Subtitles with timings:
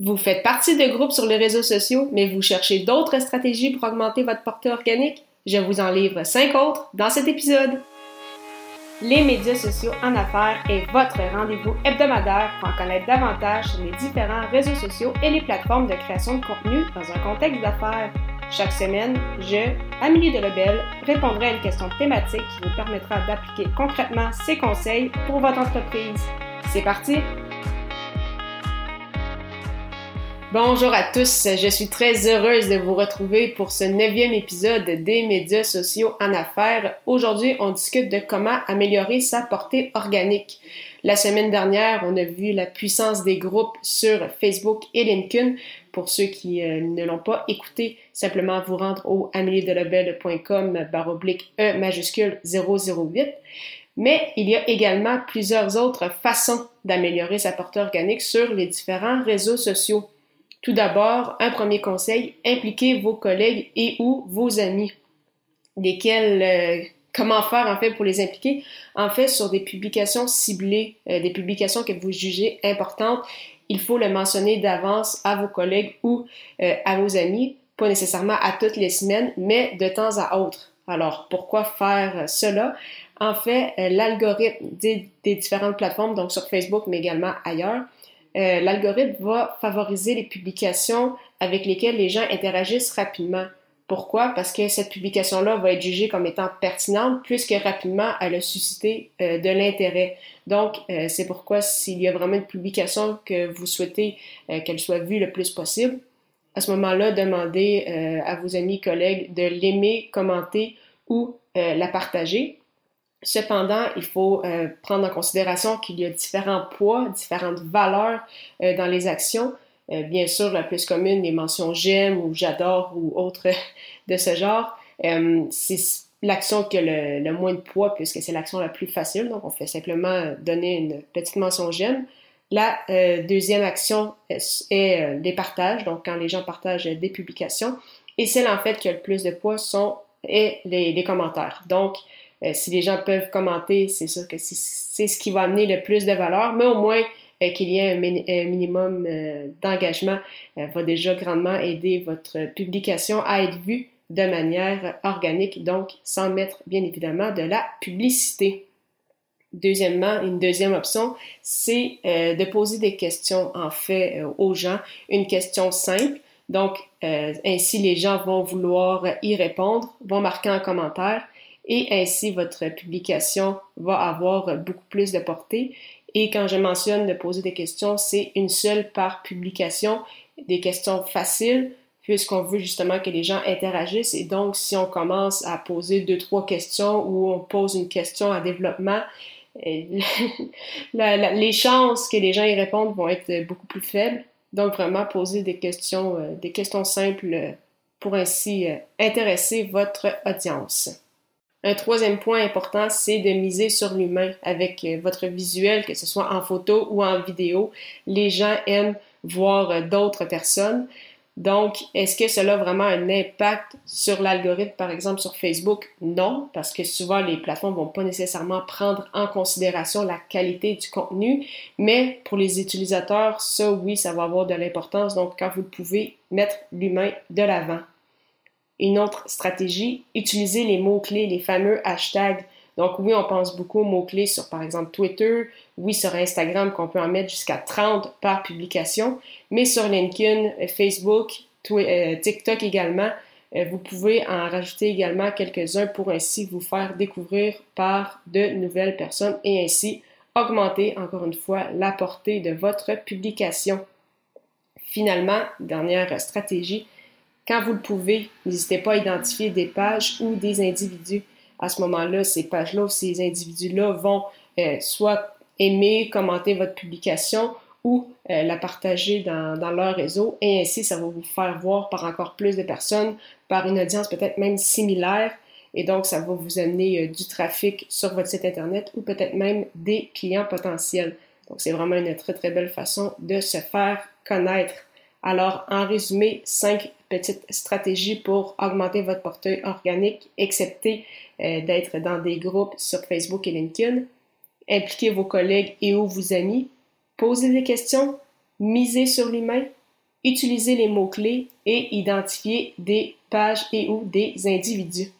[0.00, 3.88] Vous faites partie de groupes sur les réseaux sociaux, mais vous cherchez d'autres stratégies pour
[3.88, 5.24] augmenter votre portée organique?
[5.44, 7.80] Je vous en livre cinq autres dans cet épisode.
[9.02, 13.90] Les médias sociaux en affaires est votre rendez-vous hebdomadaire pour en connaître davantage sur les
[13.90, 18.12] différents réseaux sociaux et les plateformes de création de contenu dans un contexte d'affaires.
[18.52, 24.30] Chaque semaine, je, Amélie Delebel, répondrai à une question thématique qui vous permettra d'appliquer concrètement
[24.46, 26.22] ces conseils pour votre entreprise.
[26.70, 27.16] C'est parti!
[30.50, 35.26] Bonjour à tous, je suis très heureuse de vous retrouver pour ce neuvième épisode des
[35.26, 36.94] médias sociaux en affaires.
[37.04, 40.58] Aujourd'hui, on discute de comment améliorer sa portée organique.
[41.04, 45.56] La semaine dernière, on a vu la puissance des groupes sur Facebook et LinkedIn.
[45.92, 51.76] Pour ceux qui euh, ne l'ont pas écouté, simplement vous rendre au ameliedelabel.com baroblique E
[51.76, 53.34] majuscule 008.
[53.98, 59.22] Mais il y a également plusieurs autres façons d'améliorer sa portée organique sur les différents
[59.22, 60.08] réseaux sociaux.
[60.60, 64.92] Tout d'abord, un premier conseil, impliquez vos collègues et ou vos amis.
[65.76, 66.84] Lesquels, euh,
[67.14, 68.64] comment faire en fait pour les impliquer?
[68.96, 73.20] En fait, sur des publications ciblées, euh, des publications que vous jugez importantes,
[73.68, 76.26] il faut le mentionner d'avance à vos collègues ou
[76.60, 80.72] euh, à vos amis, pas nécessairement à toutes les semaines, mais de temps à autre.
[80.88, 82.74] Alors, pourquoi faire cela?
[83.20, 87.82] En fait, l'algorithme des, des différentes plateformes, donc sur Facebook, mais également ailleurs,
[88.38, 93.46] euh, l'algorithme va favoriser les publications avec lesquelles les gens interagissent rapidement.
[93.88, 94.32] Pourquoi?
[94.34, 99.10] Parce que cette publication-là va être jugée comme étant pertinente puisque rapidement elle a suscité
[99.20, 100.18] euh, de l'intérêt.
[100.46, 104.16] Donc, euh, c'est pourquoi s'il y a vraiment une publication que vous souhaitez
[104.64, 105.98] qu'elle soit vue le plus possible,
[106.54, 107.84] à ce moment-là, demandez
[108.24, 110.76] à vos amis, collègues de l'aimer, commenter
[111.08, 112.58] ou la partager.
[113.22, 118.20] Cependant, il faut euh, prendre en considération qu'il y a différents poids, différentes valeurs
[118.62, 119.54] euh, dans les actions.
[119.90, 123.48] Euh, bien sûr, la plus commune, les mentions j'aime ou j'adore ou autres
[124.08, 124.78] de ce genre.
[125.50, 125.78] c'est
[126.22, 129.28] l'action qui a le, moins de poids puisque c'est l'action la plus facile.
[129.28, 132.06] Donc, on fait simplement donner une petite mention j'aime.
[132.50, 132.78] La
[133.28, 137.76] deuxième action est les partages, donc quand les gens partagent des publications.
[138.16, 141.62] Et celle en fait qui a le plus de poids sont et les, les commentaires.
[141.68, 141.96] Donc,
[142.44, 145.82] euh, si les gens peuvent commenter, c'est sûr que c'est ce qui va amener le
[145.82, 147.02] plus de valeur, mais au moins
[147.42, 150.18] euh, qu'il y ait un, minimum euh, d'engagement
[150.56, 156.62] va déjà grandement aider votre publication à être vue de manière organique, donc sans mettre
[156.66, 158.64] bien évidemment de la publicité.
[159.52, 164.78] Deuxièmement, une deuxième option, c'est de poser des questions en fait aux gens,
[165.08, 166.20] une question simple.
[166.48, 171.22] Donc, ainsi les gens vont vouloir y répondre, vont marquer un commentaire
[171.68, 175.74] et ainsi votre publication va avoir beaucoup plus de portée.
[176.14, 180.00] Et quand je mentionne de poser des questions, c'est une seule par publication,
[180.48, 184.14] des questions faciles, puisqu'on veut justement que les gens interagissent.
[184.14, 188.32] Et donc, si on commence à poser deux, trois questions ou on pose une question
[188.32, 189.02] à développement,
[189.62, 189.86] eh,
[190.94, 194.24] les chances que les gens y répondent vont être beaucoup plus faibles.
[194.54, 197.56] Donc, vraiment poser des questions, euh, des questions simples
[198.00, 201.02] pour ainsi euh, intéresser votre audience.
[201.64, 206.06] Un troisième point important, c'est de miser sur l'humain avec euh, votre visuel, que ce
[206.06, 207.72] soit en photo ou en vidéo.
[208.06, 210.86] Les gens aiment voir euh, d'autres personnes.
[211.36, 215.88] Donc, est-ce que cela a vraiment un impact sur l'algorithme, par exemple sur Facebook?
[216.00, 220.90] Non, parce que souvent les plateformes vont pas nécessairement prendre en considération la qualité du
[220.90, 221.46] contenu,
[221.78, 225.14] mais pour les utilisateurs, ça oui, ça va avoir de l'importance.
[225.14, 227.80] Donc, quand vous pouvez mettre l'humain de l'avant.
[228.80, 232.44] Une autre stratégie, utiliser les mots-clés, les fameux hashtags.
[232.76, 236.86] Donc oui, on pense beaucoup aux mots-clés sur par exemple Twitter, oui sur Instagram qu'on
[236.86, 239.18] peut en mettre jusqu'à 30 par publication,
[239.50, 241.32] mais sur LinkedIn, Facebook,
[241.72, 243.10] euh, TikTok également,
[243.56, 248.96] euh, vous pouvez en rajouter également quelques-uns pour ainsi vous faire découvrir par de nouvelles
[248.96, 250.02] personnes et ainsi
[250.34, 253.84] augmenter encore une fois la portée de votre publication.
[254.82, 256.86] Finalement, dernière stratégie,
[257.48, 261.22] quand vous le pouvez, n'hésitez pas à identifier des pages ou des individus.
[261.58, 264.22] À ce moment-là, ces pages-là ou ces individus-là vont
[264.58, 267.54] euh, soit aimer, commenter votre publication
[267.84, 272.04] ou euh, la partager dans, leur réseau et ainsi ça va vous faire voir par
[272.04, 273.16] encore plus de personnes,
[273.48, 275.32] par une audience peut-être même similaire
[275.74, 279.34] et donc ça va vous amener euh, du trafic sur votre site internet ou peut-être
[279.34, 281.16] même des clients potentiels.
[281.48, 284.74] Donc c'est vraiment une très très belle façon de se faire connaître.
[285.22, 291.04] Alors en résumé, cinq petite stratégie pour augmenter votre portefeuille organique, excepté
[291.40, 294.02] euh, d'être dans des groupes sur Facebook et LinkedIn.
[294.68, 296.68] Impliquez vos collègues et ou vos amis.
[297.16, 298.18] Posez des questions.
[298.60, 299.64] Misez sur l'humain.
[300.24, 305.12] utiliser les mots-clés et identifier des pages et ou des individus.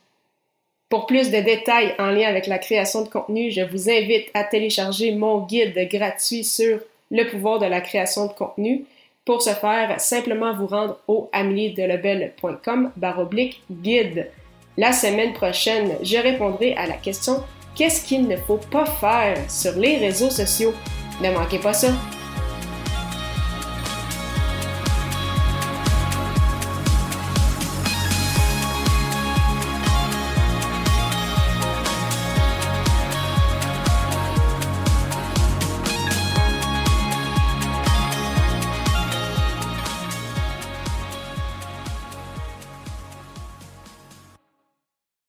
[0.88, 4.44] Pour plus de détails en lien avec la création de contenu, je vous invite à
[4.44, 6.80] télécharger mon guide gratuit sur
[7.10, 8.86] le pouvoir de la création de contenu.
[9.28, 14.30] Pour ce faire, simplement vous rendre au ameliedelebel.com baroblique guide.
[14.78, 17.44] La semaine prochaine, je répondrai à la question
[17.74, 20.72] Qu'est-ce qu'il ne faut pas faire sur les réseaux sociaux?
[21.22, 21.88] Ne manquez pas ça!